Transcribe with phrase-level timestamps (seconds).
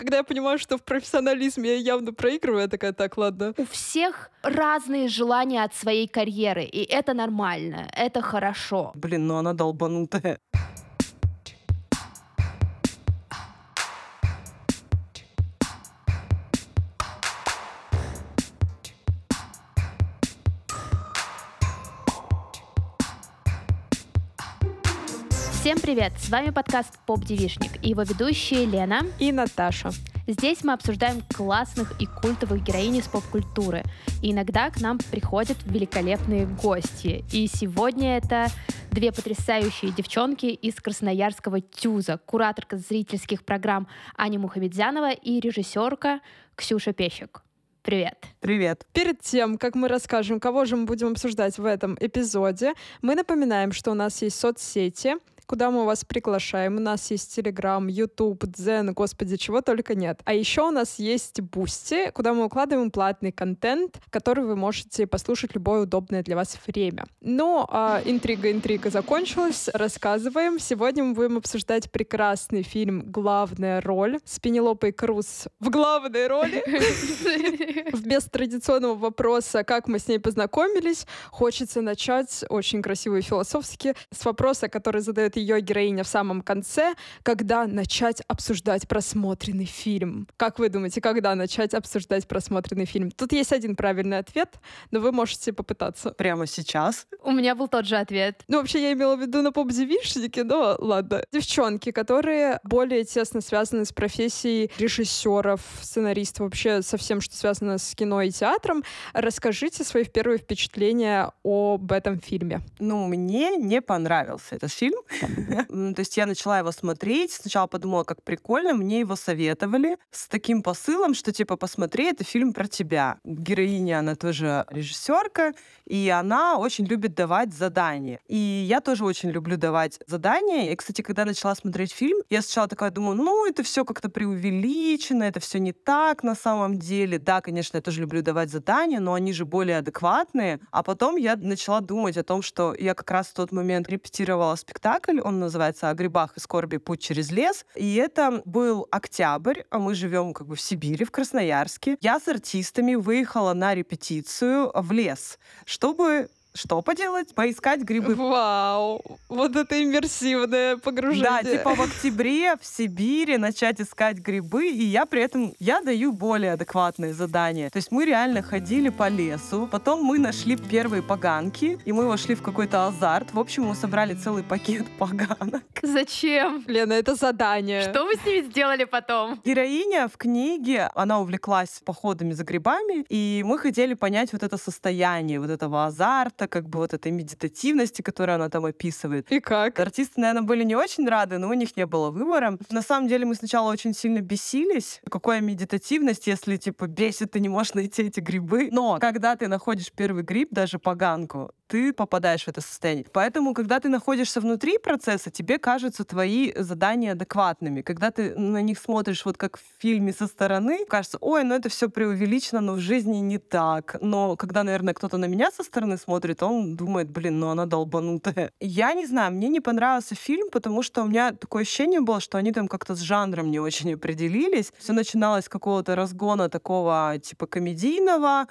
[0.00, 3.52] Когда я понимаю, что в профессионализме я явно проигрываю, я такая, так, ладно.
[3.58, 8.92] У всех разные желания от своей карьеры, и это нормально, это хорошо.
[8.94, 10.40] Блин, ну она долбанутая.
[25.92, 26.12] Привет!
[26.18, 29.90] С вами подкаст «Поп Девишник» и его ведущие Лена и Наташа.
[30.28, 33.82] Здесь мы обсуждаем классных и культовых героинь из поп-культуры.
[34.22, 37.24] И иногда к нам приходят великолепные гости.
[37.32, 38.46] И сегодня это
[38.92, 46.20] две потрясающие девчонки из красноярского ТЮЗа, кураторка зрительских программ Аня Мухамедзянова и режиссерка
[46.54, 47.42] Ксюша Пещик.
[47.82, 48.26] Привет.
[48.38, 48.86] Привет.
[48.92, 53.72] Перед тем, как мы расскажем, кого же мы будем обсуждать в этом эпизоде, мы напоминаем,
[53.72, 55.16] что у нас есть соцсети,
[55.50, 56.76] куда мы вас приглашаем.
[56.76, 60.20] У нас есть Телеграм, Ютуб, Дзен, господи, чего только нет.
[60.24, 65.56] А еще у нас есть Бусти, куда мы укладываем платный контент, который вы можете послушать
[65.56, 67.06] любое удобное для вас время.
[67.20, 69.68] Но а, интрига-интрига закончилась.
[69.74, 70.60] Рассказываем.
[70.60, 76.62] Сегодня мы будем обсуждать прекрасный фильм «Главная роль» с Пенелопой Круз в главной роли.
[78.06, 84.24] Без традиционного вопроса, как мы с ней познакомились, хочется начать очень красиво и философски с
[84.24, 90.28] вопроса, который задает ее героиня в самом конце, когда начать обсуждать просмотренный фильм.
[90.36, 93.10] Как вы думаете, когда начать обсуждать просмотренный фильм?
[93.10, 96.10] Тут есть один правильный ответ, но вы можете попытаться.
[96.10, 97.06] Прямо сейчас?
[97.22, 98.42] У меня был тот же ответ.
[98.48, 101.24] Ну, вообще, я имела в виду на поп-девишнике, но ладно.
[101.32, 107.94] Девчонки, которые более тесно связаны с профессией режиссеров, сценаристов, вообще со всем, что связано с
[107.94, 112.60] кино и театром, расскажите свои первые впечатления об этом фильме.
[112.78, 114.98] Ну, мне не понравился этот фильм.
[115.68, 120.62] То есть я начала его смотреть, сначала подумала, как прикольно, мне его советовали с таким
[120.62, 123.18] посылом, что типа посмотри, это фильм про тебя.
[123.24, 125.52] Героиня, она тоже режиссерка,
[125.86, 128.20] и она очень любит давать задания.
[128.26, 130.70] И я тоже очень люблю давать задания.
[130.72, 135.24] И, кстати, когда начала смотреть фильм, я сначала такая думаю, ну, это все как-то преувеличено,
[135.24, 137.18] это все не так на самом деле.
[137.18, 140.60] Да, конечно, я тоже люблю давать задания, но они же более адекватные.
[140.70, 144.54] А потом я начала думать о том, что я как раз в тот момент репетировала
[144.56, 146.76] спектакль, он называется «О грибах и скорби.
[146.76, 147.66] Путь через лес».
[147.74, 151.96] И это был октябрь, а мы живем как бы в Сибири, в Красноярске.
[152.00, 157.34] Я с артистами выехала на репетицию в лес, чтобы что поделать?
[157.34, 158.14] Поискать грибы.
[158.14, 159.00] Вау!
[159.28, 161.42] Вот это иммерсивное погружение.
[161.42, 166.12] Да, типа в октябре в Сибири начать искать грибы, и я при этом, я даю
[166.12, 167.70] более адекватные задания.
[167.70, 172.34] То есть мы реально ходили по лесу, потом мы нашли первые поганки, и мы вошли
[172.34, 173.32] в какой-то азарт.
[173.32, 175.62] В общем, мы собрали целый пакет поганок.
[175.82, 176.64] Зачем?
[176.66, 177.82] Лена, это задание.
[177.82, 179.40] Что вы с ними сделали потом?
[179.44, 185.40] Героиня в книге, она увлеклась походами за грибами, и мы хотели понять вот это состояние
[185.40, 189.30] вот этого азарта, концепта, как бы вот этой медитативности, которую она там описывает.
[189.32, 189.78] И как?
[189.80, 192.58] Артисты, наверное, были не очень рады, но у них не было выбора.
[192.70, 195.00] На самом деле мы сначала очень сильно бесились.
[195.10, 198.68] Какая медитативность, если, типа, бесит, ты не можешь найти эти грибы.
[198.72, 203.06] Но когда ты находишь первый гриб, даже поганку, ты попадаешь в это состояние.
[203.12, 207.82] Поэтому, когда ты находишься внутри процесса, тебе кажутся твои задания адекватными.
[207.82, 211.68] Когда ты на них смотришь вот как в фильме со стороны, кажется, ой, ну это
[211.68, 213.96] все преувеличено, но в жизни не так.
[214.00, 218.50] Но когда, наверное, кто-то на меня со стороны смотрит, он думает, блин, ну она долбанутая.
[218.60, 222.36] Я не знаю, мне не понравился фильм, потому что у меня такое ощущение было, что
[222.36, 224.72] они там как-то с жанром не очень определились.
[224.78, 228.46] Все начиналось с какого-то разгона такого типа комедийного,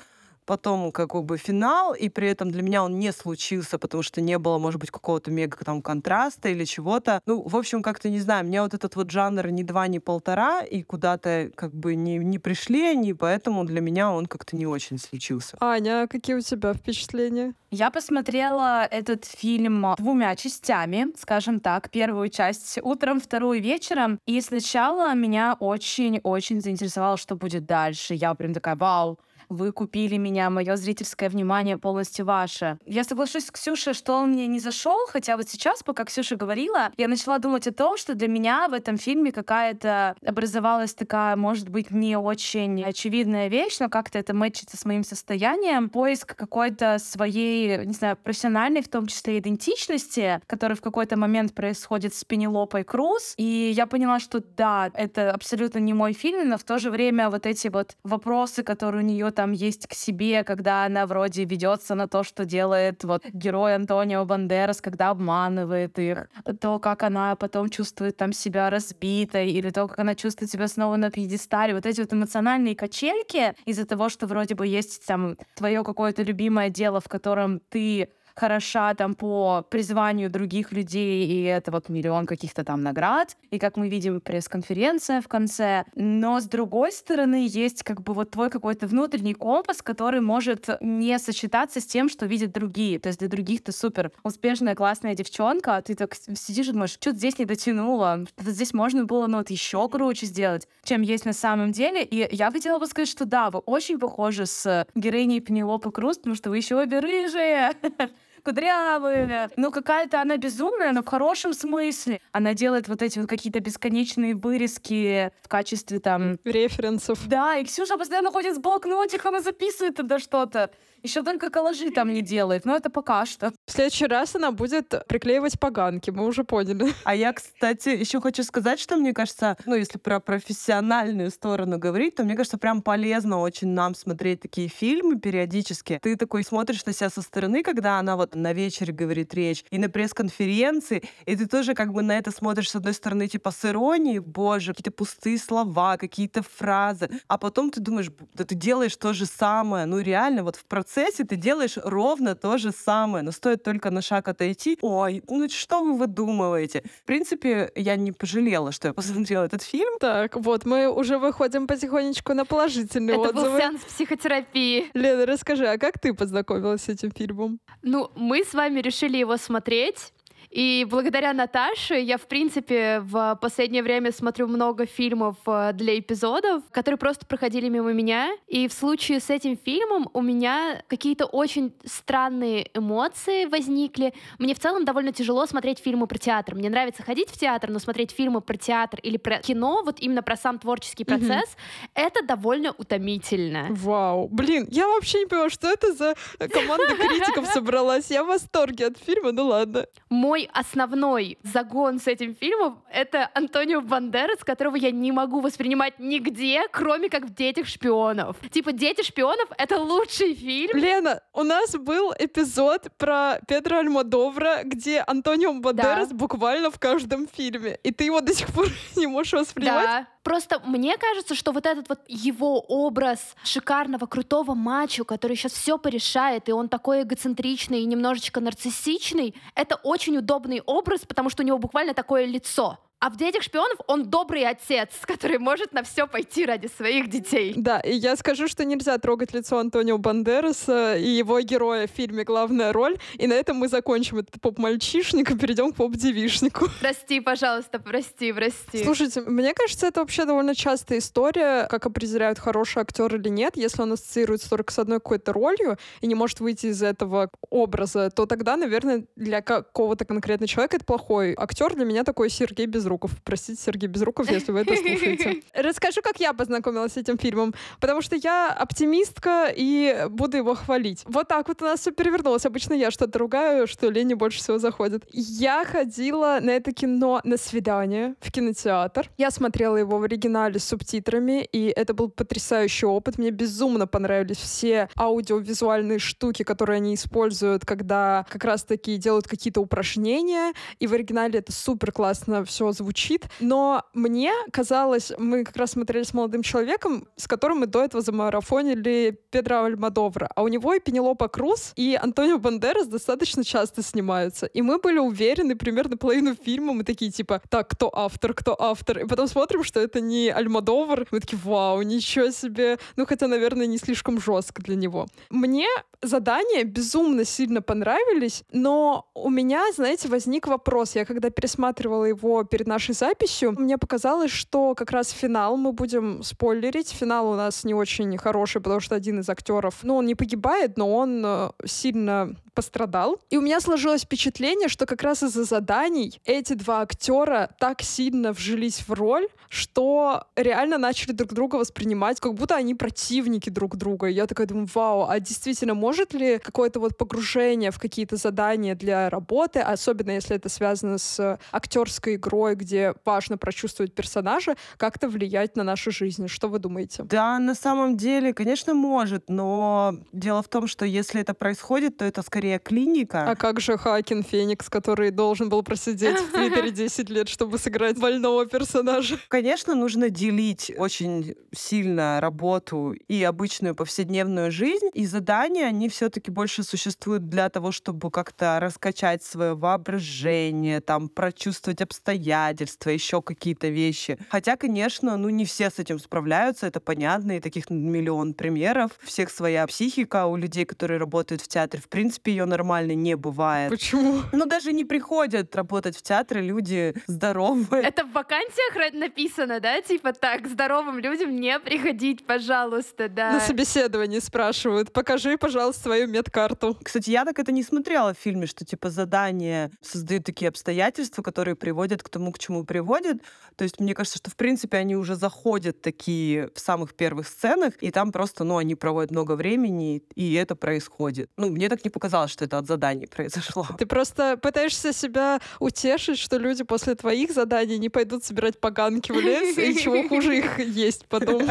[0.49, 4.39] потом как бы финал, и при этом для меня он не случился, потому что не
[4.39, 7.21] было, может быть, какого-то мега там контраста или чего-то.
[7.27, 10.61] Ну, в общем, как-то не знаю, мне вот этот вот жанр ни два, ни полтора,
[10.61, 14.97] и куда-то как бы не, не пришли они, поэтому для меня он как-то не очень
[14.97, 15.55] случился.
[15.61, 17.53] Аня, какие у тебя впечатления?
[17.69, 21.91] Я посмотрела этот фильм двумя частями, скажем так.
[21.91, 24.19] Первую часть утром, вторую вечером.
[24.25, 28.15] И сначала меня очень-очень заинтересовало, что будет дальше.
[28.15, 29.19] Я прям такая, вау,
[29.50, 32.78] вы купили меня, мое зрительское внимание полностью ваше.
[32.86, 36.92] Я соглашусь с Ксюшей, что он мне не зашел, хотя вот сейчас, пока Ксюша говорила,
[36.98, 41.69] я начала думать о том, что для меня в этом фильме какая-то образовалась такая, может
[41.69, 45.90] быть, не очень очевидная вещь, но как-то это мэчится с моим состоянием.
[45.90, 52.13] Поиск какой-то своей, не знаю, профессиональной, в том числе идентичности, который в какой-то момент происходит
[52.13, 53.34] с Пенелопой Круз.
[53.38, 57.30] И я поняла, что да, это абсолютно не мой фильм, но в то же время
[57.30, 61.95] вот эти вот вопросы, которые у нее там есть к себе, когда она вроде ведется
[61.95, 66.27] на то, что делает вот герой Антонио Бандерас, когда обманывает их,
[66.59, 70.97] то, как она потом чувствует там себя разбитой, или то, как она чувствует себя снова
[70.97, 71.74] на пьедестале.
[71.74, 76.69] Вот эти вот эмоциональные качельки из-за того, что вроде бы есть там твое какое-то любимое
[76.69, 78.09] дело, в котором ты
[78.39, 83.77] хороша там по призванию других людей, и это вот миллион каких-то там наград, и как
[83.77, 85.83] мы видим, пресс-конференция в конце.
[85.95, 91.19] Но с другой стороны, есть как бы вот твой какой-то внутренний компас, который может не
[91.19, 93.00] сочетаться с тем, что видят другие.
[93.00, 96.91] То есть для других ты супер успешная, классная девчонка, а ты так сидишь и думаешь,
[96.91, 101.25] что здесь не дотянула, что здесь можно было, ну, вот еще круче сделать, чем есть
[101.25, 102.03] на самом деле.
[102.03, 106.36] И я хотела бы сказать, что да, вы очень похожи с героиней Пенелопы Круз, потому
[106.36, 107.74] что вы еще обе рыжие.
[108.44, 109.50] кудрявые.
[109.56, 112.19] Ну, какая-то она безумная, но в хорошем смысле.
[112.31, 116.38] Она делает вот эти вот какие-то бесконечные вырезки в качестве там...
[116.44, 117.27] Референсов.
[117.27, 120.71] Да, и Ксюша постоянно ходит с блокнотиком и записывает туда что-то.
[121.01, 123.54] Еще только коллажи там не делает, но это пока что.
[123.66, 126.94] В следующий раз она будет приклеивать поганки, мы уже поняли.
[127.06, 132.16] А я, кстати, еще хочу сказать, что мне кажется, ну, если про профессиональную сторону говорить,
[132.16, 136.00] то мне кажется, прям полезно очень нам смотреть такие фильмы периодически.
[136.01, 139.78] Ты такой смотришь на себя со стороны, когда она вот на вечере говорит речь, и
[139.78, 143.63] на пресс-конференции, и ты тоже как бы на это смотришь с одной стороны, типа с
[143.66, 149.13] иронией, боже, какие-то пустые слова, какие-то фразы, а потом ты думаешь, да ты делаешь то
[149.13, 153.31] же самое, ну реально, вот в процессе процессе ты делаешь ровно то же самое, но
[153.31, 154.77] стоит только на шаг отойти.
[154.81, 156.83] Ой, ну что вы выдумываете?
[157.01, 160.00] В принципе, я не пожалела, что я посмотрела этот фильм.
[160.00, 163.50] Так, вот, мы уже выходим потихонечку на положительные Это отзывы.
[163.51, 164.89] был сеанс психотерапии.
[164.94, 167.59] Лена, расскажи, а как ты познакомилась с этим фильмом?
[167.83, 170.12] Ну, мы с вами решили его смотреть.
[170.50, 176.63] И благодаря Наташе я, в принципе, в последнее время смотрю много фильмов э, для эпизодов,
[176.72, 178.31] которые просто проходили мимо меня.
[178.48, 184.13] И в случае с этим фильмом у меня какие-то очень странные эмоции возникли.
[184.40, 186.56] Мне в целом довольно тяжело смотреть фильмы про театр.
[186.56, 190.24] Мне нравится ходить в театр, но смотреть фильмы про театр или про кино, вот именно
[190.24, 191.56] про сам творческий процесс,
[191.94, 193.68] это довольно утомительно.
[193.69, 194.28] Вау.
[194.30, 196.16] Блин, я вообще не понимаю, что это за
[196.51, 198.10] команда критиков собралась.
[198.10, 199.86] Я в восторге от фильма, ну ладно.
[200.10, 206.68] Мой основной загон с этим фильмом— это Антонио Бандерас, которого я не могу воспринимать нигде,
[206.71, 208.38] кроме как в «Детях шпионов».
[208.51, 210.77] Типа «Дети шпионов»— это лучший фильм.
[210.77, 217.80] Лена, у нас был эпизод про Педро Альмодовра, где Антонио Бандерас буквально в каждом фильме.
[217.83, 219.86] И ты его до сих пор не можешь воспринимать?
[219.86, 220.07] Да.
[220.24, 225.77] Просто мне кажется, что вот этот вот его образ шикарного, крутого мачо, который сейчас все
[225.77, 231.45] порешает, и он такой эгоцентричный и немножечко нарциссичный, это очень удобный образ, потому что у
[231.45, 232.77] него буквально такое лицо.
[233.01, 237.54] А в «Детях шпионов» он добрый отец, который может на все пойти ради своих детей.
[237.56, 242.25] Да, и я скажу, что нельзя трогать лицо Антонио Бандераса и его героя в фильме
[242.25, 242.98] «Главная роль».
[243.18, 246.68] И на этом мы закончим этот поп-мальчишник и перейдем к поп-девишнику.
[246.81, 248.84] Прости, пожалуйста, прости, прости.
[248.84, 253.56] Слушайте, мне кажется, это вообще довольно частая история, как определяют, хороший актер или нет.
[253.56, 258.10] Если он ассоциируется только с одной какой-то ролью и не может выйти из этого образа,
[258.10, 261.74] то тогда, наверное, для какого-то конкретного человека это плохой актер.
[261.75, 262.88] Для меня такой Сергей Безруков.
[263.24, 265.41] Простите, Сергей Безруков, если вы это слушаете.
[265.53, 267.53] Расскажу, как я познакомилась с этим фильмом.
[267.80, 271.03] Потому что я оптимистка и буду его хвалить.
[271.06, 272.45] Вот так вот у нас все перевернулось.
[272.45, 275.06] Обычно я что-то ругаю, что Лене больше всего заходит.
[275.12, 279.09] Я ходила на это кино на свидание в кинотеатр.
[279.18, 283.17] Я смотрела его в оригинале с субтитрами, и это был потрясающий опыт.
[283.17, 290.53] Мне безумно понравились все аудиовизуальные штуки, которые они используют, когда как раз-таки делают какие-то упражнения,
[290.79, 293.27] и в оригинале это супер классно все звучит.
[293.39, 298.01] Но мне казалось, мы как раз смотрели с молодым человеком, с которым мы до этого
[298.01, 304.45] замарафонили Педро Альмадовра, а у него и Пенелопа Круз, и Антонио Бандерас достаточно часто снимаются.
[304.48, 309.00] И мы были уверены примерно половину фильма, мы такие типа, так, кто автор, кто автор?
[309.00, 311.07] И потом смотрим, что это не Альмадовр.
[311.12, 312.77] Мы такие, вау, ничего себе.
[312.95, 315.07] Ну, хотя, наверное, не слишком жестко для него.
[315.29, 315.67] Мне
[316.01, 320.95] задания безумно сильно понравились, но у меня, знаете, возник вопрос.
[320.95, 326.23] Я когда пересматривала его перед нашей записью, мне показалось, что как раз финал мы будем
[326.23, 326.91] спойлерить.
[326.91, 330.77] Финал у нас не очень хороший, потому что один из актеров, ну, он не погибает,
[330.77, 333.22] но он э, сильно пострадал.
[333.30, 338.34] И у меня сложилось впечатление, что как раз из-за заданий эти два актера так сильно
[338.34, 344.08] вжились в роль, что реально начали друг друга воспринимать, как будто они противники друг друга.
[344.08, 348.75] И я такая думаю, вау, а действительно, может ли какое-то вот погружение в какие-то задания
[348.75, 355.56] для работы, особенно если это связано с актерской игрой, где важно прочувствовать персонажа, как-то влиять
[355.56, 356.28] на нашу жизнь?
[356.28, 357.04] Что вы думаете?
[357.04, 362.04] Да, на самом деле, конечно, может, но дело в том, что если это происходит, то
[362.04, 363.29] это скорее клиника.
[363.29, 368.00] А как же Хакин Феникс, который должен был просидеть в Твиттере 10 лет, чтобы сыграть
[368.00, 369.20] больного персонажа?
[369.27, 376.63] Конечно, нужно делить очень сильно работу и обычную повседневную жизнь, и задания, они все-таки больше
[376.63, 384.18] существуют для того, чтобы как-то раскачать свое воображение, там, прочувствовать обстоятельства, еще какие-то вещи.
[384.29, 388.91] Хотя, конечно, ну не все с этим справляются, это понятно, и таких миллион примеров.
[389.03, 393.15] У всех своя психика, у людей, которые работают в театре, в принципе, ее нормально не
[393.15, 393.69] бывает.
[393.69, 394.22] Почему?
[394.31, 397.84] Ну, даже не приходят работать в театре люди здоровые.
[397.84, 399.81] Это в вакансиях написано, да?
[399.81, 403.34] Типа так, здоровым людям не приходить, пожалуйста, да.
[403.34, 406.77] На собеседовании спрашивают, покажи, пожалуйста, свою медкарту.
[406.81, 411.55] Кстати, я так это не смотрела в фильме, что типа задание создают такие обстоятельства, которые
[411.55, 413.17] приводят к тому, к чему приводят.
[413.55, 417.74] То есть мне кажется, что в принципе они уже заходят такие в самых первых сценах,
[417.81, 421.29] и там просто, ну, они проводят много времени, и это происходит.
[421.38, 423.65] Ну, мне так не показалось, что это от заданий произошло.
[423.77, 429.19] Ты просто пытаешься себя утешить, что люди после твоих заданий не пойдут собирать поганки в
[429.19, 431.45] лес, и чего хуже их есть потом.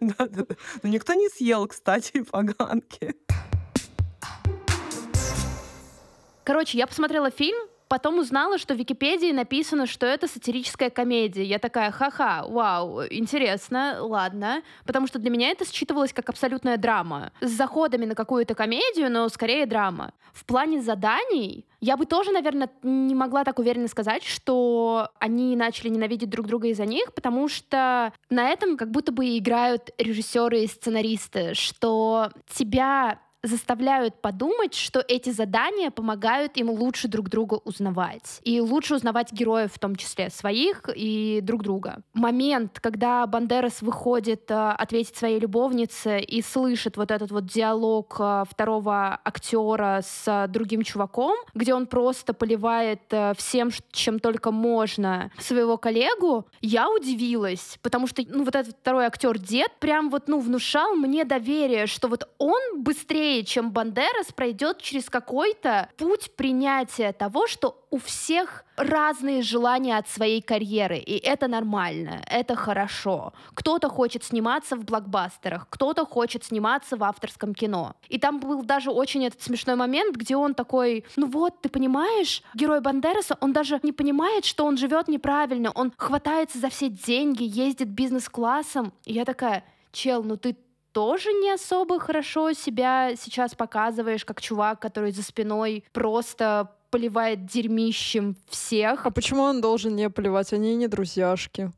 [0.00, 0.56] Да-да-да.
[0.82, 3.14] Но никто не съел, кстати, поганки.
[6.44, 7.56] Короче, я посмотрела фильм,
[7.94, 11.44] потом узнала, что в Википедии написано, что это сатирическая комедия.
[11.44, 14.64] Я такая, ха-ха, вау, интересно, ладно.
[14.84, 17.30] Потому что для меня это считывалось как абсолютная драма.
[17.40, 20.12] С заходами на какую-то комедию, но скорее драма.
[20.32, 25.88] В плане заданий я бы тоже, наверное, не могла так уверенно сказать, что они начали
[25.88, 30.66] ненавидеть друг друга из-за них, потому что на этом как будто бы играют режиссеры и
[30.66, 38.40] сценаристы, что тебя заставляют подумать, что эти задания помогают им лучше друг друга узнавать.
[38.42, 42.02] И лучше узнавать героев, в том числе своих и друг друга.
[42.14, 48.44] Момент, когда Бандерас выходит э, ответить своей любовнице и слышит вот этот вот диалог э,
[48.50, 55.76] второго актера с другим чуваком, где он просто поливает э, всем, чем только можно своего
[55.76, 60.94] коллегу, я удивилась, потому что ну, вот этот второй актер дед прям вот ну внушал
[60.94, 67.46] мне доверие, что вот он быстрее быстрее, чем Бандерас, пройдет через какой-то путь принятия того,
[67.46, 73.32] что у всех разные желания от своей карьеры, и это нормально, это хорошо.
[73.54, 77.94] Кто-то хочет сниматься в блокбастерах, кто-то хочет сниматься в авторском кино.
[78.08, 82.42] И там был даже очень этот смешной момент, где он такой, ну вот, ты понимаешь,
[82.54, 87.44] герой Бандераса, он даже не понимает, что он живет неправильно, он хватается за все деньги,
[87.44, 88.92] ездит бизнес-классом.
[89.04, 89.62] И я такая,
[89.92, 90.56] чел, ну ты
[90.94, 98.36] тоже не особо хорошо себя сейчас показываешь, как чувак, который за спиной просто поливает дерьмищем
[98.48, 99.04] всех.
[99.04, 100.52] А почему он должен не поливать?
[100.52, 101.72] Они не друзьяшки.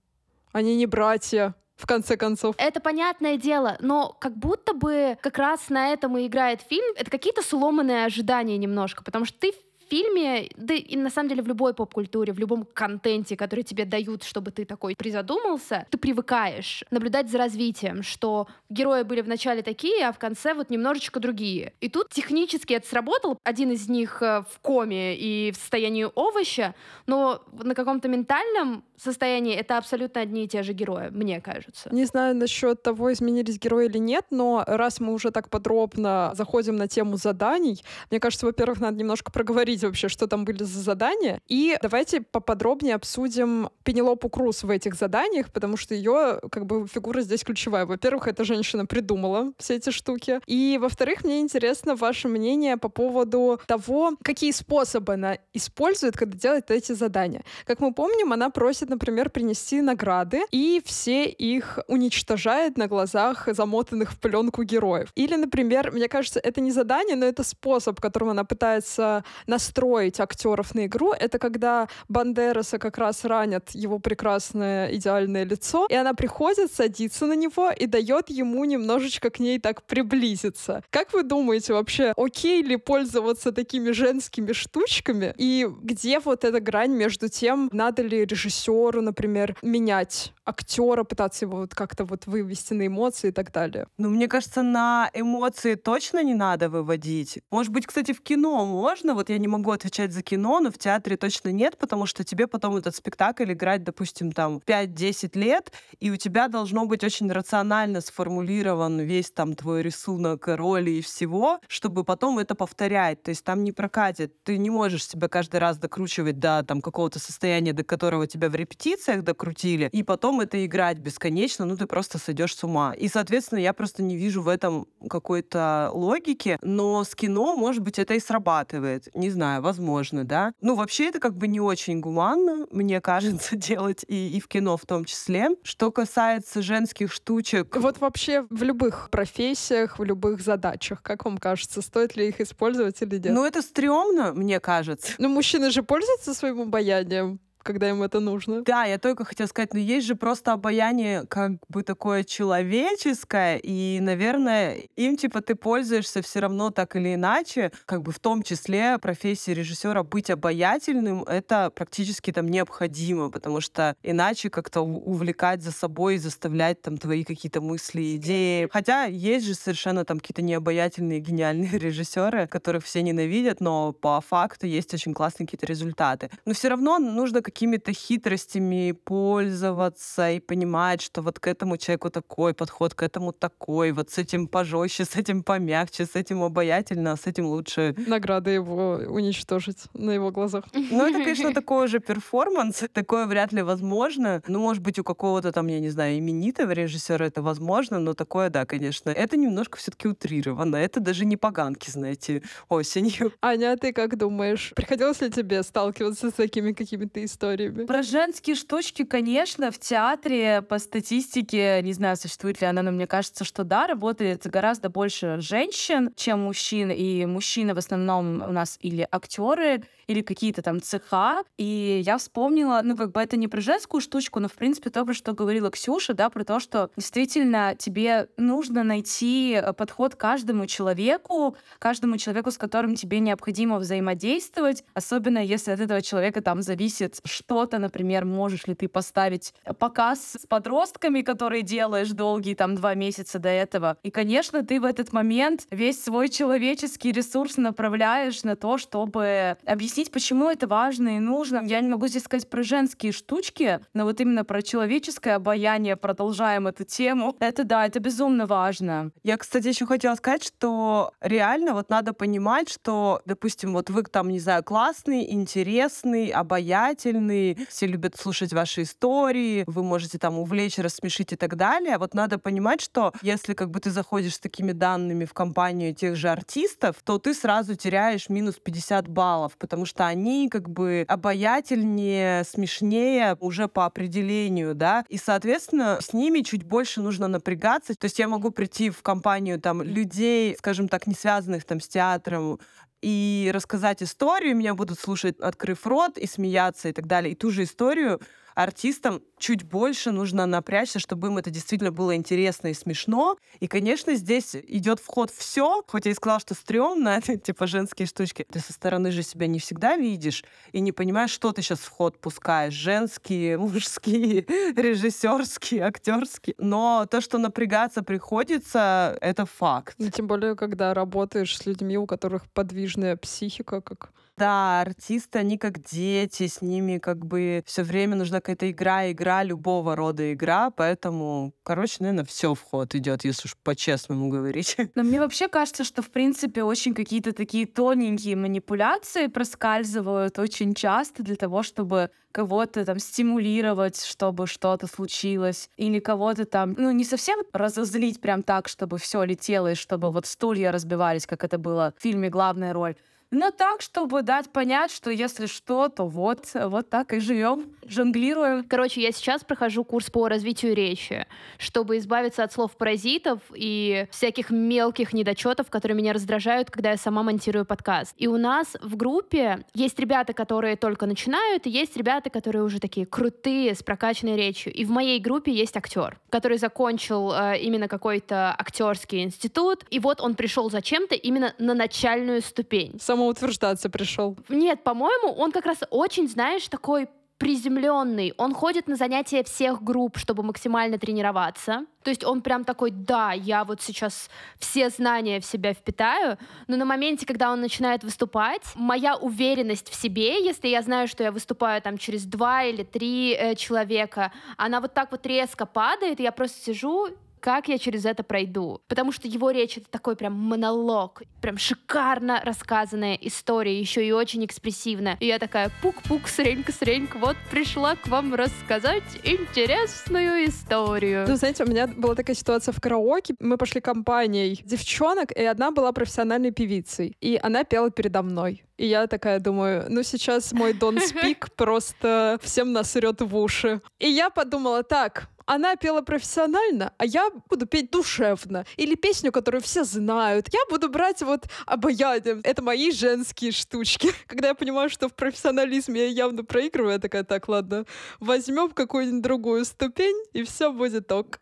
[0.52, 2.54] Они не братья в конце концов.
[2.58, 6.94] Это понятное дело, но как будто бы как раз на этом и играет фильм.
[6.96, 9.52] Это какие-то сломанные ожидания немножко, потому что ты
[9.88, 14.22] фильме, да и на самом деле в любой поп-культуре, в любом контенте, который тебе дают,
[14.22, 20.12] чтобы ты такой призадумался, ты привыкаешь наблюдать за развитием, что герои были вначале такие, а
[20.12, 21.72] в конце вот немножечко другие.
[21.80, 23.38] И тут технически это сработало.
[23.44, 26.74] Один из них э, в коме и в состоянии овоща,
[27.06, 31.88] но на каком-то ментальном состоянии это абсолютно одни и те же герои, мне кажется.
[31.92, 36.76] Не знаю насчет того, изменились герои или нет, но раз мы уже так подробно заходим
[36.76, 41.40] на тему заданий, мне кажется, во-первых, надо немножко проговорить вообще, что там были за задания.
[41.48, 47.20] И давайте поподробнее обсудим Пенелопу Круз в этих заданиях, потому что ее как бы фигура
[47.20, 47.86] здесь ключевая.
[47.86, 50.40] Во-первых, эта женщина придумала все эти штуки.
[50.46, 56.70] И во-вторых, мне интересно ваше мнение по поводу того, какие способы она использует, когда делает
[56.70, 57.42] эти задания.
[57.64, 64.12] Как мы помним, она просит, например, принести награды, и все их уничтожает на глазах замотанных
[64.12, 65.10] в пленку героев.
[65.14, 70.20] Или, например, мне кажется, это не задание, но это способ, которым она пытается нас настроить
[70.20, 76.14] актеров на игру, это когда Бандераса как раз ранят его прекрасное идеальное лицо, и она
[76.14, 80.82] приходит, садится на него и дает ему немножечко к ней так приблизиться.
[80.90, 85.34] Как вы думаете вообще, окей ли пользоваться такими женскими штучками?
[85.36, 91.58] И где вот эта грань между тем, надо ли режиссеру, например, менять актера, пытаться его
[91.58, 93.88] вот как-то вот вывести на эмоции и так далее?
[93.98, 97.40] Ну, мне кажется, на эмоции точно не надо выводить.
[97.50, 100.78] Может быть, кстати, в кино можно, вот я не могу отвечать за кино, но в
[100.78, 106.10] театре точно нет, потому что тебе потом этот спектакль играть, допустим, там 5-10 лет, и
[106.10, 112.04] у тебя должно быть очень рационально сформулирован весь там твой рисунок роли и всего, чтобы
[112.04, 113.22] потом это повторять.
[113.22, 114.42] То есть там не прокатит.
[114.42, 118.54] Ты не можешь себя каждый раз докручивать до там какого-то состояния, до которого тебя в
[118.54, 122.92] репетициях докрутили, и потом это играть бесконечно, ну ты просто сойдешь с ума.
[122.94, 127.98] И, соответственно, я просто не вижу в этом какой-то логики, но с кино, может быть,
[127.98, 129.08] это и срабатывает.
[129.14, 130.52] Не знаю, возможно, да.
[130.60, 134.76] Ну, вообще, это как бы не очень гуманно, мне кажется, делать и, и в кино
[134.76, 135.50] в том числе.
[135.62, 137.76] Что касается женских штучек...
[137.76, 143.00] Вот вообще в любых профессиях, в любых задачах, как вам кажется, стоит ли их использовать
[143.02, 143.32] или нет?
[143.32, 145.12] Ну, это стрёмно, мне кажется.
[145.18, 148.62] Ну, мужчины же пользуются своим обаянием когда им это нужно.
[148.62, 153.98] Да, я только хотела сказать, но есть же просто обаяние как бы такое человеческое, и,
[154.00, 158.98] наверное, им типа ты пользуешься все равно так или иначе, как бы в том числе
[158.98, 166.14] профессии режиссера быть обаятельным, это практически там необходимо, потому что иначе как-то увлекать за собой
[166.14, 168.68] и заставлять там твои какие-то мысли, идеи.
[168.70, 174.66] Хотя есть же совершенно там какие-то необаятельные гениальные режиссеры, которых все ненавидят, но по факту
[174.66, 176.30] есть очень классные какие-то результаты.
[176.44, 182.52] Но все равно нужно какими-то хитростями пользоваться и понимать, что вот к этому человеку такой
[182.52, 187.16] подход, к этому такой, вот с этим пожестче, с этим помягче, с этим обаятельно, а
[187.16, 187.94] с этим лучше.
[188.06, 190.64] Награды его уничтожить на его глазах.
[190.74, 194.42] Ну, это, конечно, такой же перформанс, такое вряд ли возможно.
[194.48, 198.50] Ну, может быть, у какого-то там, я не знаю, именитого режиссера это возможно, но такое,
[198.50, 199.08] да, конечно.
[199.08, 200.76] Это немножко все-таки утрировано.
[200.76, 203.32] Это даже не поганки, знаете, осенью.
[203.40, 207.35] Аня, а ты как думаешь, приходилось ли тебе сталкиваться с такими какими-то историями?
[207.36, 207.84] Историями.
[207.84, 213.06] Про женские штучки, конечно, в театре по статистике, не знаю, существует ли она, но мне
[213.06, 218.78] кажется, что да, работает гораздо больше женщин, чем мужчин, и мужчины в основном у нас
[218.80, 221.42] или актеры, или какие-то там цеха.
[221.56, 225.04] И я вспомнила, ну, как бы это не про женскую штучку, но, в принципе, то,
[225.04, 230.66] про что говорила Ксюша, да, про то, что действительно тебе нужно найти э, подход каждому
[230.66, 237.20] человеку, каждому человеку, с которым тебе необходимо взаимодействовать, особенно если от этого человека там зависит
[237.24, 243.38] что-то, например, можешь ли ты поставить показ с подростками, которые делаешь долгие там два месяца
[243.38, 243.96] до этого.
[244.02, 249.95] И, конечно, ты в этот момент весь свой человеческий ресурс направляешь на то, чтобы объяснить
[249.96, 251.62] объяснить, почему это важно и нужно.
[251.64, 256.66] Я не могу здесь сказать про женские штучки, но вот именно про человеческое обаяние продолжаем
[256.66, 257.34] эту тему.
[257.40, 259.10] Это да, это безумно важно.
[259.22, 264.28] Я, кстати, еще хотела сказать, что реально вот надо понимать, что, допустим, вот вы там,
[264.28, 271.32] не знаю, классный, интересный, обаятельный, все любят слушать ваши истории, вы можете там увлечь, рассмешить
[271.32, 271.96] и так далее.
[271.96, 276.16] Вот надо понимать, что если как бы ты заходишь с такими данными в компанию тех
[276.16, 282.44] же артистов, то ты сразу теряешь минус 50 баллов, потому что они как бы обаятельнее,
[282.44, 287.94] смешнее уже по определению, да, и, соответственно, с ними чуть больше нужно напрягаться.
[287.94, 291.88] То есть я могу прийти в компанию там людей, скажем так, не связанных там с
[291.88, 292.58] театром,
[293.02, 297.32] и рассказать историю, меня будут слушать, открыв рот, и смеяться и так далее.
[297.32, 298.20] И ту же историю
[298.56, 303.36] артистам чуть больше нужно напрячься, чтобы им это действительно было интересно и смешно.
[303.60, 308.46] И, конечно, здесь идет вход все, хоть я и сказала, что стрёмно, типа женские штучки.
[308.50, 310.42] Ты со стороны же себя не всегда видишь
[310.72, 312.72] и не понимаешь, что ты сейчас в ход пускаешь.
[312.72, 316.54] Женские, мужские, режиссерские, актерские.
[316.58, 319.96] Но то, что напрягаться приходится, это факт.
[319.98, 325.56] Ну, тем более, когда работаешь с людьми, у которых подвижная психика, как да, артисты, они
[325.56, 330.70] как дети, с ними как бы все время нужна какая-то игра, игра, любого рода игра,
[330.70, 334.76] поэтому, короче, наверное, все в ход идет, если уж по-честному говорить.
[334.94, 341.22] Но мне вообще кажется, что, в принципе, очень какие-то такие тоненькие манипуляции проскальзывают очень часто
[341.22, 347.40] для того, чтобы кого-то там стимулировать, чтобы что-то случилось, или кого-то там, ну, не совсем
[347.54, 352.02] разозлить прям так, чтобы все летело, и чтобы вот стулья разбивались, как это было в
[352.02, 352.96] фильме «Главная роль»,
[353.38, 358.64] Но так, чтобы дать понять, что если что, то вот, вот так и живем, жонглируем.
[358.64, 361.26] Короче, я сейчас прохожу курс по развитию речи,
[361.58, 367.22] чтобы избавиться от слов паразитов и всяких мелких недочетов, которые меня раздражают, когда я сама
[367.22, 368.14] монтирую подкаст.
[368.16, 372.80] И у нас в группе есть ребята, которые только начинают, и есть ребята, которые уже
[372.80, 374.72] такие крутые, с прокачанной речью.
[374.72, 380.22] И в моей группе есть актер, который закончил э, именно какой-то актерский институт, и вот
[380.22, 382.98] он пришел зачем-то именно на начальную ступень.
[383.26, 384.36] Самоутверждаться пришел.
[384.48, 387.08] Нет, по-моему, он как раз очень, знаешь, такой
[387.38, 388.32] приземленный.
[388.38, 391.84] Он ходит на занятия всех групп, чтобы максимально тренироваться.
[392.02, 396.76] То есть он прям такой, да, я вот сейчас все знания в себя впитаю, но
[396.76, 401.32] на моменте, когда он начинает выступать, моя уверенность в себе, если я знаю, что я
[401.32, 406.22] выступаю там через два или три э, человека, она вот так вот резко падает, и
[406.22, 407.08] я просто сижу
[407.46, 408.82] как я через это пройду.
[408.88, 414.44] Потому что его речь— это такой прям монолог, прям шикарно рассказанная история, еще и очень
[414.44, 415.16] экспрессивная.
[415.20, 421.24] И я такая, пук-пук, сренька-сренька, вот пришла к вам рассказать интересную историю.
[421.28, 423.36] Ну, знаете, у меня была такая ситуация в караоке.
[423.38, 427.16] Мы пошли компанией девчонок, и одна была профессиональной певицей.
[427.20, 428.64] И она пела передо мной.
[428.76, 433.80] И я такая думаю, ну сейчас мой Дон Спик просто всем насрет в уши.
[434.00, 438.66] И я подумала, так, она пела профессионально, а я буду петь душевно.
[438.76, 440.48] Или песню, которую все знают.
[440.52, 442.40] Я буду брать вот обаянием.
[442.44, 444.10] Это мои женские штучки.
[444.26, 447.86] Когда я понимаю, что в профессионализме я явно проигрываю, я такая, так, ладно,
[448.20, 451.40] возьмем какую-нибудь другую ступень, и все будет ок.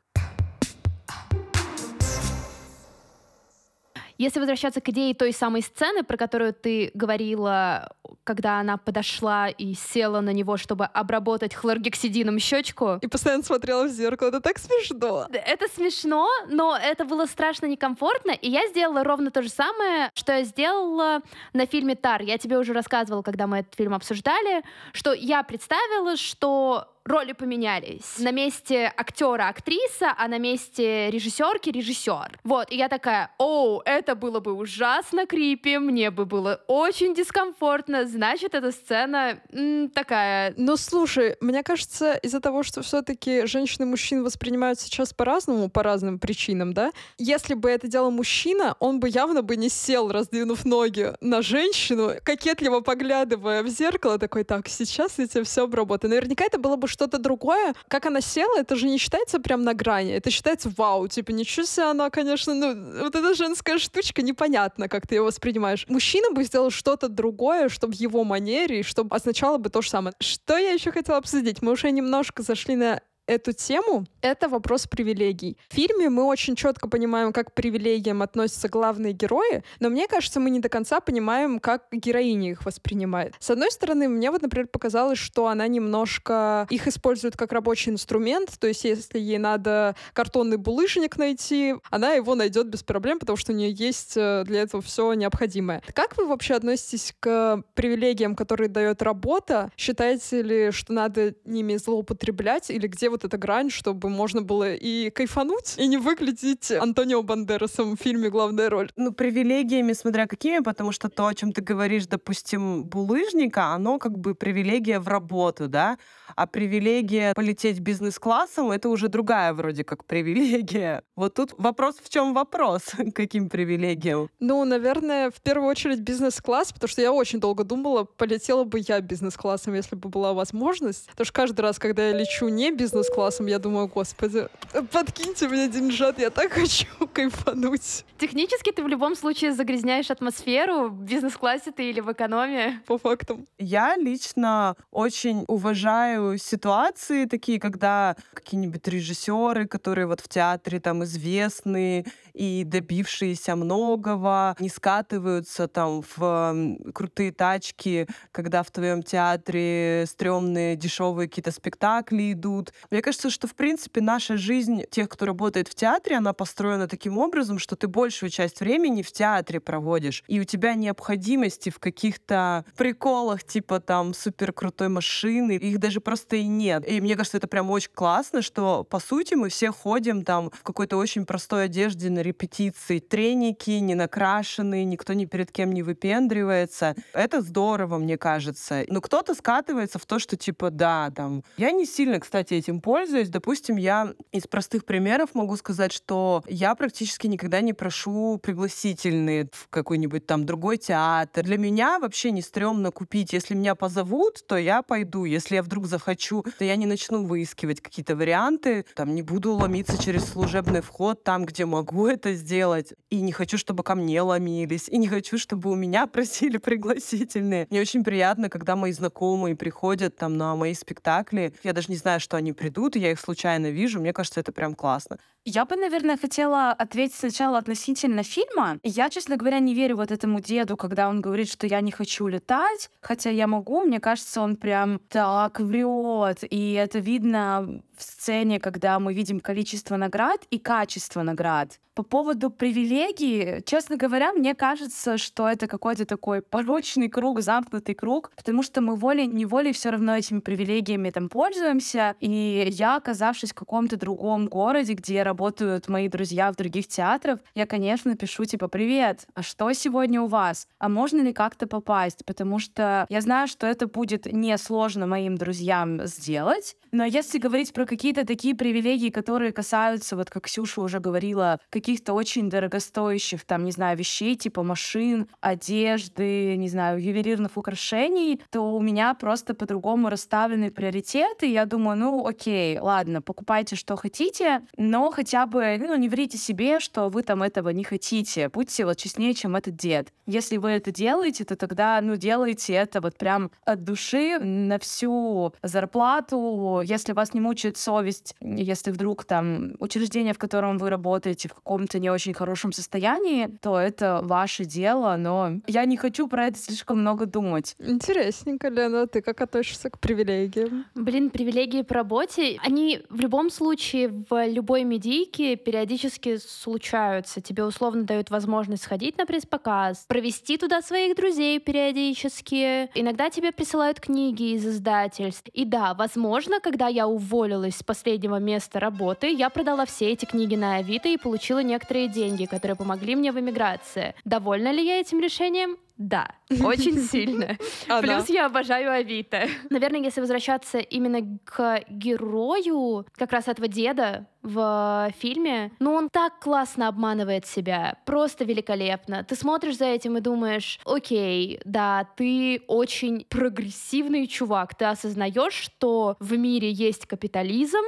[4.18, 7.92] Если возвращаться к идее той самой сцены, про которую ты говорила,
[8.24, 12.98] когда она подошла и села на него, чтобы обработать хлоргексидином щечку.
[13.02, 14.28] И постоянно смотрела в зеркало.
[14.28, 15.26] Это так смешно.
[15.32, 20.32] Это смешно, но это было страшно некомфортно, и я сделала ровно то же самое, что
[20.32, 21.20] я сделала
[21.52, 22.22] на фильме «Тар».
[22.22, 28.18] Я тебе уже рассказывала, когда мы этот фильм обсуждали, что я представила, что роли поменялись.
[28.18, 32.38] На месте актера актриса, а на месте режиссерки режиссер.
[32.44, 38.06] Вот, и я такая, о, это было бы ужасно крипи, мне бы было очень дискомфортно,
[38.06, 40.54] значит, эта сцена м, такая...
[40.56, 45.82] Ну, слушай, мне кажется, из-за того, что все-таки женщины и мужчин воспринимают сейчас по-разному, по
[45.82, 50.64] разным причинам, да, если бы это делал мужчина, он бы явно бы не сел, раздвинув
[50.64, 56.10] ноги на женщину, кокетливо поглядывая в зеркало, такой, так, сейчас я тебе все обработаю.
[56.10, 57.74] Наверняка это было бы что-то другое.
[57.88, 60.12] Как она села, это же не считается прям на грани.
[60.12, 61.08] Это считается вау.
[61.08, 65.84] Типа, ничего себе она, конечно, ну, вот эта женская штучка, непонятно, как ты ее воспринимаешь.
[65.88, 70.14] Мужчина бы сделал что-то другое, чтобы в его манере, чтобы означало бы то же самое.
[70.20, 71.62] Что я еще хотела обсудить?
[71.62, 75.56] Мы уже немножко зашли на эту тему, это вопрос привилегий.
[75.68, 80.40] В фильме мы очень четко понимаем, как к привилегиям относятся главные герои, но мне кажется,
[80.40, 83.34] мы не до конца понимаем, как героиня их воспринимает.
[83.38, 88.58] С одной стороны, мне вот, например, показалось, что она немножко их использует как рабочий инструмент,
[88.58, 93.52] то есть если ей надо картонный булыжник найти, она его найдет без проблем, потому что
[93.52, 95.82] у нее есть э, для этого все необходимое.
[95.94, 99.70] Как вы вообще относитесь к привилегиям, которые дает работа?
[99.76, 105.10] Считаете ли, что надо ними злоупотреблять, или где вот эта грань, чтобы можно было и
[105.10, 108.90] кайфануть, и не выглядеть Антонио Бандерасом в фильме главная роль.
[108.96, 114.18] Ну, привилегиями, смотря какими, потому что то, о чем ты говоришь, допустим, булыжника, оно как
[114.18, 115.96] бы привилегия в работу, да,
[116.36, 121.02] а привилегия полететь бизнес-классом— это уже другая вроде как привилегия.
[121.14, 122.82] Вот тут вопрос в чем вопрос?
[123.14, 124.28] Каким привилегиям?
[124.40, 129.00] Ну, наверное, в первую очередь бизнес-класс, потому что я очень долго думала, полетела бы я
[129.00, 131.06] бизнес-классом, если бы была возможность.
[131.10, 132.72] Потому что каждый раз, когда я лечу не
[133.04, 134.48] бизнес-классом, я думаю, господи,
[134.92, 138.04] подкиньте мне деньжат, я так хочу кайфануть.
[138.18, 142.80] Технически ты в любом случае загрязняешь атмосферу, в бизнес-классе ты или в экономии.
[142.86, 143.46] По фактам.
[143.58, 152.06] Я лично очень уважаю ситуации такие, когда какие-нибудь режиссеры, которые вот в театре там известные
[152.32, 161.28] и добившиеся многого, не скатываются там в крутые тачки, когда в твоем театре стрёмные дешевые
[161.28, 162.72] какие-то спектакли идут.
[162.94, 167.18] Мне кажется, что в принципе наша жизнь тех, кто работает в театре, она построена таким
[167.18, 172.64] образом, что ты большую часть времени в театре проводишь, и у тебя необходимости в каких-то
[172.76, 176.88] приколах типа там супер крутой машины, их даже просто и нет.
[176.88, 180.62] И мне кажется, это прям очень классно, что по сути мы все ходим там в
[180.62, 186.94] какой-то очень простой одежде на репетиции, треники, не накрашенные, никто ни перед кем не выпендривается.
[187.12, 188.84] Это здорово, мне кажется.
[188.86, 193.30] Но кто-то скатывается в то, что типа, да, там, я не сильно, кстати, этим пользуюсь.
[193.30, 199.68] Допустим, я из простых примеров могу сказать, что я практически никогда не прошу пригласительные в
[199.70, 201.44] какой-нибудь там другой театр.
[201.44, 203.32] Для меня вообще не стрёмно купить.
[203.32, 205.24] Если меня позовут, то я пойду.
[205.24, 208.84] Если я вдруг захочу, то я не начну выискивать какие-то варианты.
[208.94, 212.92] Там не буду ломиться через служебный вход там, где могу это сделать.
[213.08, 214.90] И не хочу, чтобы ко мне ломились.
[214.90, 217.66] И не хочу, чтобы у меня просили пригласительные.
[217.70, 221.54] Мне очень приятно, когда мои знакомые приходят там на мои спектакли.
[221.62, 224.00] Я даже не знаю, что они придут, я их случайно вижу.
[224.00, 225.18] Мне кажется, это прям классно.
[225.46, 228.78] Я бы, наверное, хотела ответить сначала относительно фильма.
[228.82, 232.26] Я, честно говоря, не верю вот этому деду, когда он говорит, что я не хочу
[232.28, 233.82] летать, хотя я могу.
[233.82, 236.38] Мне кажется, он прям так врет.
[236.48, 241.78] И это видно в сцене, когда мы видим количество наград и качество наград.
[241.94, 248.32] По поводу привилегий, честно говоря, мне кажется, что это какой-то такой порочный круг, замкнутый круг,
[248.34, 252.16] потому что мы волей-неволей все равно этими привилегиями там пользуемся.
[252.18, 257.66] И я, оказавшись в каком-то другом городе, где работают мои друзья в других театрах, я,
[257.66, 260.68] конечно, пишу типа «Привет, а что сегодня у вас?
[260.78, 266.06] А можно ли как-то попасть?» Потому что я знаю, что это будет несложно моим друзьям
[266.06, 271.58] сделать, но если говорить про какие-то такие привилегии, которые касаются, вот как Ксюша уже говорила,
[271.68, 278.72] каких-то очень дорогостоящих, там, не знаю, вещей, типа машин, одежды, не знаю, ювелирных украшений, то
[278.72, 281.50] у меня просто по-другому расставлены приоритеты.
[281.50, 286.78] Я думаю, ну, окей, ладно, покупайте, что хотите, но хотя бы, ну, не врите себе,
[286.78, 288.50] что вы там этого не хотите.
[288.50, 290.12] Будьте вот честнее, чем этот дед.
[290.26, 295.52] Если вы это делаете, то тогда, ну, делайте это вот прям от души на всю
[295.60, 301.54] зарплату, если вас не мучает совесть, если вдруг там учреждение, в котором вы работаете, в
[301.54, 306.58] каком-то не очень хорошем состоянии, то это ваше дело, но я не хочу про это
[306.58, 307.74] слишком много думать.
[307.78, 310.86] Интересненько, Лена, ты как относишься к привилегиям?
[310.94, 317.40] Блин, привилегии по работе, они в любом случае в любой медийке периодически случаются.
[317.40, 322.90] Тебе условно дают возможность сходить на пресс-показ, провести туда своих друзей периодически.
[322.98, 325.48] Иногда тебе присылают книги из издательств.
[325.52, 330.24] И да, возможно, когда когда я уволилась с последнего места работы, я продала все эти
[330.24, 334.16] книги на Авито и получила некоторые деньги, которые помогли мне в эмиграции.
[334.24, 335.76] Довольна ли я этим решением?
[335.96, 337.56] Да, очень сильно.
[338.00, 339.46] Плюс я обожаю Авито.
[339.70, 346.40] Наверное, если возвращаться именно к герою, как раз этого деда в фильме, ну он так
[346.40, 349.22] классно обманывает себя, просто великолепно.
[349.24, 356.16] Ты смотришь за этим и думаешь, окей, да, ты очень прогрессивный чувак, ты осознаешь, что
[356.18, 357.82] в мире есть капитализм,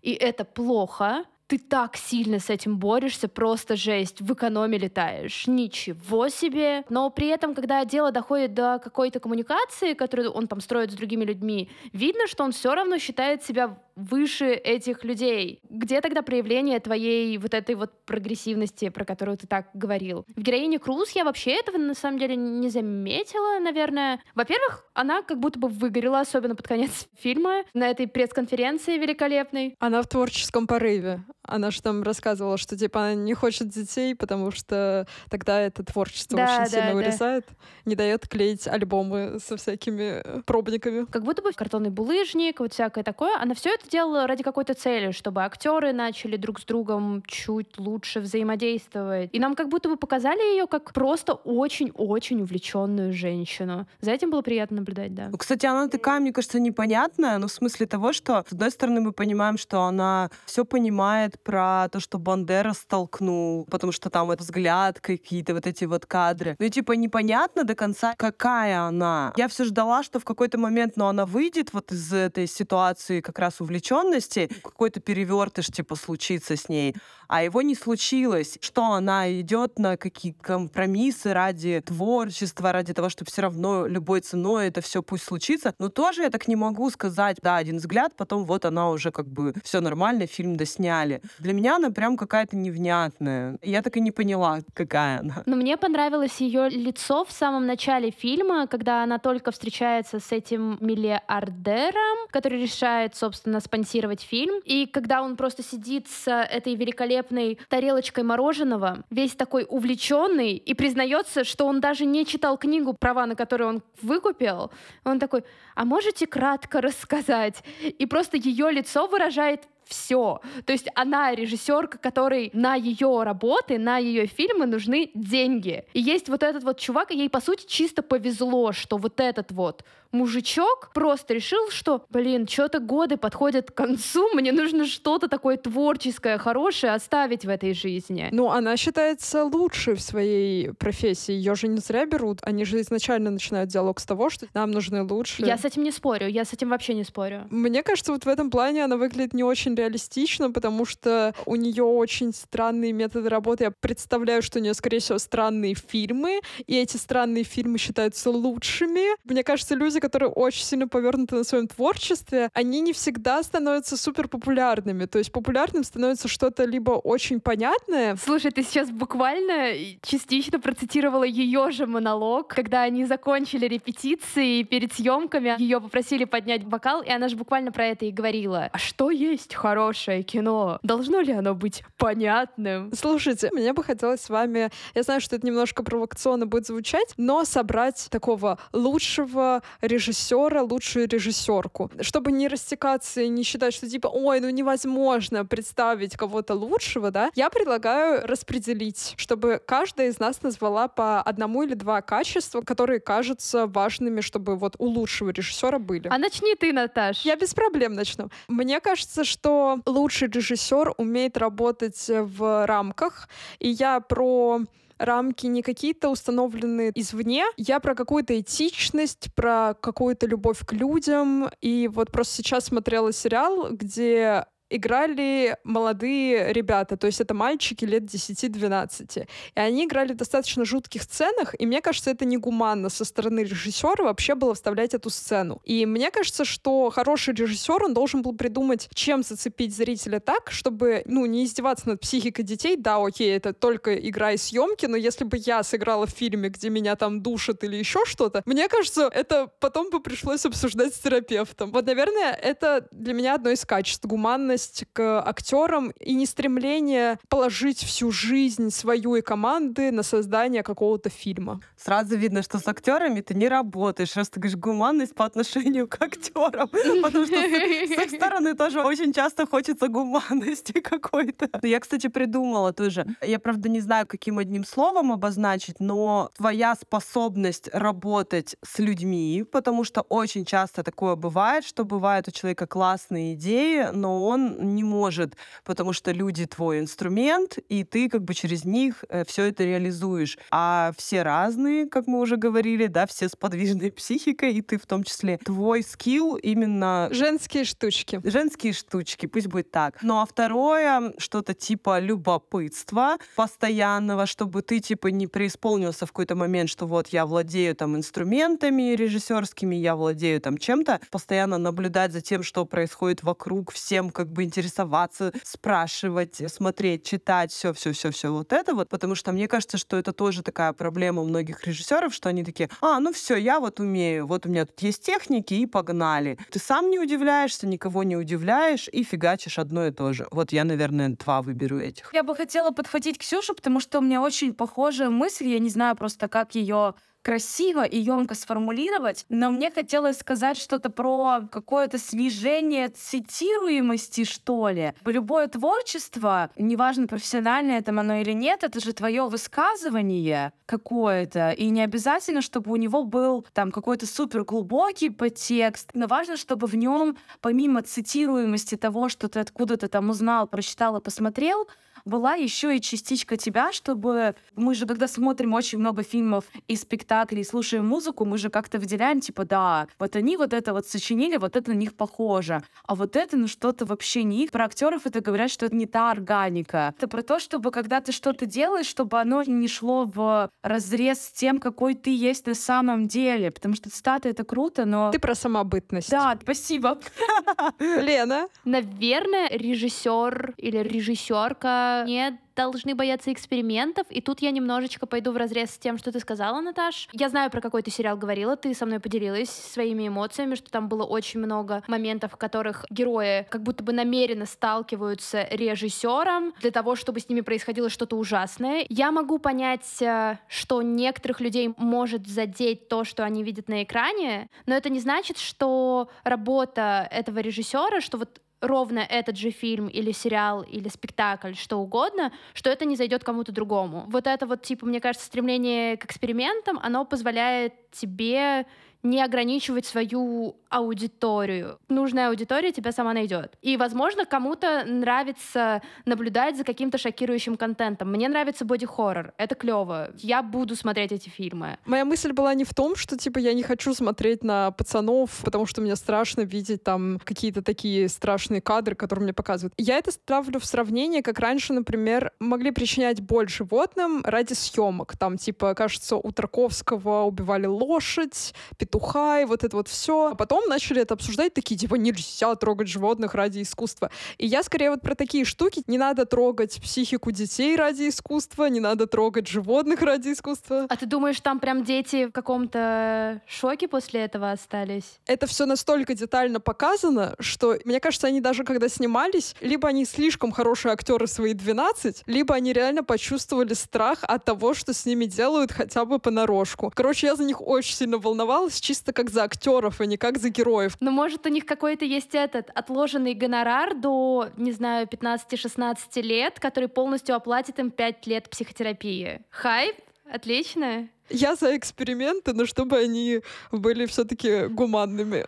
[0.00, 6.28] и это плохо, ты так сильно с этим борешься, просто жесть, в экономе летаешь, ничего
[6.28, 6.84] себе.
[6.88, 11.24] Но при этом, когда дело доходит до какой-то коммуникации, которую он там строит с другими
[11.24, 15.60] людьми, видно, что он все равно считает себя выше этих людей.
[15.68, 20.24] Где тогда проявление твоей вот этой вот прогрессивности, про которую ты так говорил?
[20.36, 24.20] В героине Круз я вообще этого на самом деле не заметила, наверное.
[24.34, 29.74] Во-первых, она как будто бы выгорела, особенно под конец фильма, на этой пресс-конференции великолепной.
[29.78, 31.24] Она в творческом порыве.
[31.50, 36.36] Она же там рассказывала, что типа она не хочет детей, потому что тогда это творчество
[36.36, 36.94] да, очень да, сильно да.
[36.94, 37.46] вырезает,
[37.84, 41.06] не дает клеить альбомы со всякими пробниками.
[41.06, 43.36] Как будто бы картонный булыжник, вот всякое такое.
[43.40, 48.20] Она все это делала ради какой-то цели, чтобы актеры начали друг с другом чуть лучше
[48.20, 49.30] взаимодействовать.
[49.32, 53.86] И нам как будто бы показали ее как просто очень-очень увлеченную женщину.
[54.00, 55.30] За этим было приятно наблюдать, да.
[55.36, 59.12] Кстати, она такая, мне кажется, непонятная, но в смысле того, что, с одной стороны, мы
[59.12, 65.00] понимаем, что она все понимает про то, что Бандера столкнул, потому что там этот взгляд,
[65.00, 66.56] какие-то вот эти вот кадры.
[66.58, 69.32] Ну и типа непонятно до конца, какая она.
[69.36, 73.38] Я все ждала, что в какой-то момент, ну, она выйдет вот из этой ситуации как
[73.38, 76.94] раз увлеченности, какой-то перевертыш типа случится с ней
[77.30, 78.58] а его не случилось.
[78.60, 84.66] Что она идет на какие компромиссы ради творчества, ради того, чтобы все равно любой ценой
[84.66, 85.72] это все пусть случится.
[85.78, 89.28] Но тоже я так не могу сказать, да, один взгляд, потом вот она уже как
[89.28, 91.22] бы все нормально, фильм досняли.
[91.38, 93.58] Для меня она прям какая-то невнятная.
[93.62, 95.44] Я так и не поняла, какая она.
[95.46, 100.78] Но мне понравилось ее лицо в самом начале фильма, когда она только встречается с этим
[100.80, 104.60] миллиардером, который решает, собственно, спонсировать фильм.
[104.64, 110.74] И когда он просто сидит с этой великолепной великолепной тарелочкой мороженого, весь такой увлеченный, и
[110.74, 114.70] признается, что он даже не читал книгу, права на которую он выкупил.
[115.04, 117.62] Он такой, а можете кратко рассказать?
[117.82, 120.40] И просто ее лицо выражает все.
[120.64, 125.84] То есть она режиссерка, которой на ее работы, на ее фильмы нужны деньги.
[125.92, 129.52] И есть вот этот вот чувак, и ей, по сути, чисто повезло, что вот этот
[129.52, 135.56] вот мужичок просто решил, что, блин, что-то годы подходят к концу, мне нужно что-то такое
[135.56, 138.28] творческое, хорошее оставить в этой жизни.
[138.32, 141.32] Ну, она считается лучшей в своей профессии.
[141.32, 142.38] Ее же не зря берут.
[142.42, 145.46] Они же изначально начинают диалог с того, что нам нужны лучшие.
[145.46, 147.46] Я с этим не спорю, я с этим вообще не спорю.
[147.50, 151.84] Мне кажется, вот в этом плане она выглядит не очень реалистично, потому что у нее
[151.84, 153.64] очень странные методы работы.
[153.64, 159.16] Я представляю, что у нее, скорее всего, странные фильмы, и эти странные фильмы считаются лучшими.
[159.24, 164.28] Мне кажется, люди, которые очень сильно повернуты на своем творчестве, они не всегда становятся супер
[164.28, 165.06] популярными.
[165.06, 168.16] То есть популярным становится что-то либо очень понятное.
[168.16, 175.56] Слушай, ты сейчас буквально частично процитировала ее же монолог, когда они закончили репетиции перед съемками,
[175.58, 178.68] ее попросили поднять бокал, и она же буквально про это и говорила.
[178.72, 180.80] А что есть хорошее кино?
[180.82, 182.90] Должно ли оно быть понятным?
[182.92, 187.44] Слушайте, мне бы хотелось с вами, я знаю, что это немножко провокационно будет звучать, но
[187.44, 194.40] собрать такого лучшего режиссера, лучшую режиссерку, чтобы не растекаться и не считать, что типа, ой,
[194.40, 201.20] ну невозможно представить кого-то лучшего, да, я предлагаю распределить, чтобы каждая из нас назвала по
[201.20, 206.08] одному или два качества, которые кажутся важными, чтобы вот у лучшего режиссера были.
[206.08, 207.20] А начни ты, Наташ.
[207.20, 208.30] Я без проблем начну.
[208.48, 214.60] Мне кажется, что лучший режиссер умеет работать в рамках, и я про
[215.00, 217.44] рамки не какие-то установленные извне.
[217.56, 221.48] Я про какую-то этичность, про какую-то любовь к людям.
[221.60, 228.04] И вот просто сейчас смотрела сериал, где играли молодые ребята, то есть это мальчики лет
[228.04, 229.26] 10-12.
[229.54, 234.04] И они играли в достаточно жутких сценах, и мне кажется, это негуманно со стороны режиссера
[234.04, 235.60] вообще было вставлять эту сцену.
[235.64, 241.02] И мне кажется, что хороший режиссер, он должен был придумать, чем зацепить зрителя так, чтобы,
[241.06, 242.76] ну, не издеваться над психикой детей.
[242.76, 246.70] Да, окей, это только игра и съемки, но если бы я сыграла в фильме, где
[246.70, 251.72] меня там душат или еще что-то, мне кажется, это потом бы пришлось обсуждать с терапевтом.
[251.72, 254.04] Вот, наверное, это для меня одно из качеств.
[254.04, 260.62] Гуманность нежность к актерам и не стремление положить всю жизнь свою и команды на создание
[260.62, 261.60] какого-то фильма.
[261.76, 266.02] Сразу видно, что с актерами ты не работаешь, раз ты говоришь гуманность по отношению к
[266.02, 266.68] актерам,
[267.02, 271.48] потому что с их стороны тоже очень часто хочется гуманности какой-то.
[271.62, 273.06] Я, кстати, придумала тоже.
[273.22, 279.84] Я, правда, не знаю, каким одним словом обозначить, но твоя способность работать с людьми, потому
[279.84, 285.36] что очень часто такое бывает, что бывает у человека классные идеи, но он не может,
[285.64, 290.38] потому что люди твой инструмент, и ты как бы через них э, все это реализуешь.
[290.50, 294.86] А все разные, как мы уже говорили, да, все с подвижной психикой, и ты в
[294.86, 295.38] том числе.
[295.38, 297.08] Твой скилл именно...
[297.12, 298.20] Женские штучки.
[298.24, 299.98] Женские штучки, пусть будет так.
[300.02, 306.70] Ну а второе, что-то типа любопытства постоянного, чтобы ты типа не преисполнился в какой-то момент,
[306.70, 312.42] что вот я владею там инструментами режиссерскими, я владею там чем-то, постоянно наблюдать за тем,
[312.42, 318.32] что происходит вокруг, всем как бы бы интересоваться, спрашивать, смотреть, читать, все, все, все, все
[318.32, 322.14] вот это вот, потому что мне кажется, что это тоже такая проблема у многих режиссеров,
[322.14, 325.54] что они такие, а, ну все, я вот умею, вот у меня тут есть техники
[325.54, 326.38] и погнали.
[326.50, 330.26] Ты сам не удивляешься, никого не удивляешь и фигачишь одно и то же.
[330.30, 332.10] Вот я, наверное, два выберу этих.
[332.14, 335.96] Я бы хотела подхватить Ксюшу, потому что у меня очень похожая мысль, я не знаю
[335.96, 342.88] просто, как ее красиво и емко сформулировать, но мне хотелось сказать что-то про какое-то снижение
[342.88, 344.94] цитируемости, что ли.
[345.04, 351.82] Любое творчество, неважно, профессиональное там оно или нет, это же твое высказывание какое-то, и не
[351.82, 357.16] обязательно, чтобы у него был там какой-то супер глубокий подтекст, но важно, чтобы в нем,
[357.40, 361.68] помимо цитируемости того, что ты откуда-то там узнал, прочитал и посмотрел,
[362.04, 367.44] была еще и частичка тебя, чтобы мы же, когда смотрим очень много фильмов и спектаклей,
[367.44, 371.56] слушаем музыку, мы же как-то выделяем, типа, да, вот они вот это вот сочинили, вот
[371.56, 374.50] это на них похоже, а вот это, ну, что-то вообще не их.
[374.50, 376.94] Про актеров это говорят, что это не та органика.
[376.96, 381.32] Это про то, чтобы когда ты что-то делаешь, чтобы оно не шло в разрез с
[381.32, 385.10] тем, какой ты есть на самом деле, потому что цитаты— это круто, но...
[385.10, 386.10] Ты про самобытность.
[386.10, 386.98] Да, спасибо.
[387.78, 388.48] Лена?
[388.64, 394.06] Наверное, режиссер или режиссерка не должны бояться экспериментов.
[394.10, 397.08] И тут я немножечко пойду в разрез с тем, что ты сказала, Наташ.
[397.12, 400.88] Я знаю, про какой ты сериал говорила, ты со мной поделилась своими эмоциями, что там
[400.88, 406.96] было очень много моментов, в которых герои как будто бы намеренно сталкиваются режиссером для того,
[406.96, 408.84] чтобы с ними происходило что-то ужасное.
[408.88, 414.48] Я могу понять, э, что некоторых людей может задеть то, что они видят на экране,
[414.66, 420.12] но это не значит, что работа этого режиссера, что вот ровно этот же фильм или
[420.12, 424.04] сериал или спектакль, что угодно, что это не зайдет кому-то другому.
[424.08, 428.66] Вот это вот, типа, мне кажется, стремление к экспериментам, оно позволяет тебе
[429.02, 431.78] не ограничивать свою аудиторию.
[431.88, 433.56] Нужная аудитория тебя сама найдет.
[433.62, 438.10] И, возможно, кому-то нравится наблюдать за каким-то шокирующим контентом.
[438.10, 439.32] Мне нравится боди-хоррор.
[439.36, 440.10] Это клево.
[440.18, 441.78] Я буду смотреть эти фильмы.
[441.86, 445.66] Моя мысль была не в том, что, типа, я не хочу смотреть на пацанов, потому
[445.66, 449.74] что мне страшно видеть там какие-то такие страшные кадры, которые мне показывают.
[449.76, 455.16] Я это ставлю в сравнение, как раньше, например, могли причинять боль животным ради съемок.
[455.16, 458.54] Там, типа, кажется, у Тарковского убивали лошадь,
[458.90, 460.30] петуха и вот это вот все.
[460.32, 464.10] А потом начали это обсуждать, такие, типа, нельзя трогать животных ради искусства.
[464.38, 465.82] И я скорее вот про такие штуки.
[465.86, 470.86] Не надо трогать психику детей ради искусства, не надо трогать животных ради искусства.
[470.88, 475.20] А ты думаешь, там прям дети в каком-то шоке после этого остались?
[475.26, 480.52] Это все настолько детально показано, что, мне кажется, они даже когда снимались, либо они слишком
[480.52, 485.72] хорошие актеры свои 12, либо они реально почувствовали страх от того, что с ними делают
[485.72, 486.92] хотя бы понарошку.
[486.94, 490.48] Короче, я за них очень сильно волновалась, чисто как за актеров, а не как за
[490.50, 490.96] героев.
[491.00, 496.88] Ну, может, у них какой-то есть этот отложенный гонорар до, не знаю, 15-16 лет, который
[496.88, 499.42] полностью оплатит им 5 лет психотерапии.
[499.50, 499.96] Хайп?
[500.32, 501.08] Отлично.
[501.28, 503.40] Я за эксперименты, но чтобы они
[503.72, 505.44] были все-таки гуманными.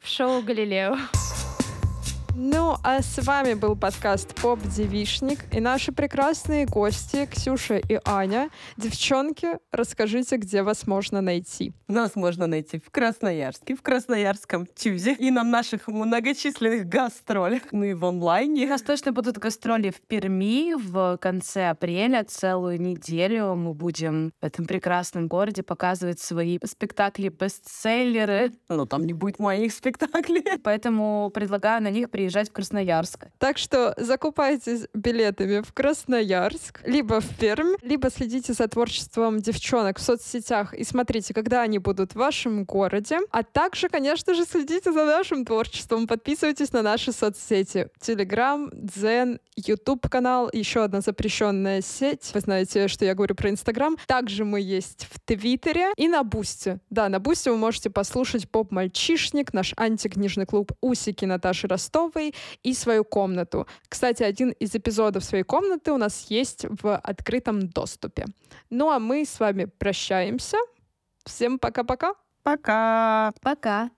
[0.00, 0.96] В шоу «Галилео».
[2.34, 8.48] Ну, а с вами был подкаст «Поп Девишник» и наши прекрасные гости Ксюша и Аня.
[8.78, 11.74] Девчонки, расскажите, где вас можно найти.
[11.88, 17.92] Нас можно найти в Красноярске, в Красноярском Тюзе и на наших многочисленных гастролях, ну и
[17.92, 18.64] в онлайне.
[18.64, 22.24] У нас точно будут гастроли в Перми в конце апреля.
[22.24, 28.52] Целую неделю мы будем в этом прекрасном городе показывать свои спектакли-бестселлеры.
[28.70, 30.58] Но там не будет моих спектаклей.
[30.62, 33.26] Поэтому предлагаю на них приехать приезжать в Красноярск.
[33.38, 40.02] Так что закупайтесь билетами в Красноярск, либо в Пермь, либо следите за творчеством девчонок в
[40.02, 43.18] соцсетях и смотрите, когда они будут в вашем городе.
[43.32, 46.06] А также, конечно же, следите за нашим творчеством.
[46.06, 47.88] Подписывайтесь на наши соцсети.
[48.00, 52.30] Телеграм, Дзен, YouTube канал, еще одна запрещенная сеть.
[52.34, 53.96] Вы знаете, что я говорю про Инстаграм.
[54.06, 56.78] Также мы есть в Твиттере и на Бусте.
[56.88, 62.74] Да, на Бусте вы можете послушать поп-мальчишник, наш антикнижный клуб Усики Наташи Ростов, Ивановой и
[62.74, 63.66] свою комнату.
[63.88, 68.26] Кстати, один из эпизодов своей комнаты у нас есть в открытом доступе.
[68.70, 70.56] Ну а мы с вами прощаемся.
[71.24, 72.14] Всем пока-пока.
[72.42, 73.32] Пока.
[73.42, 73.90] Пока.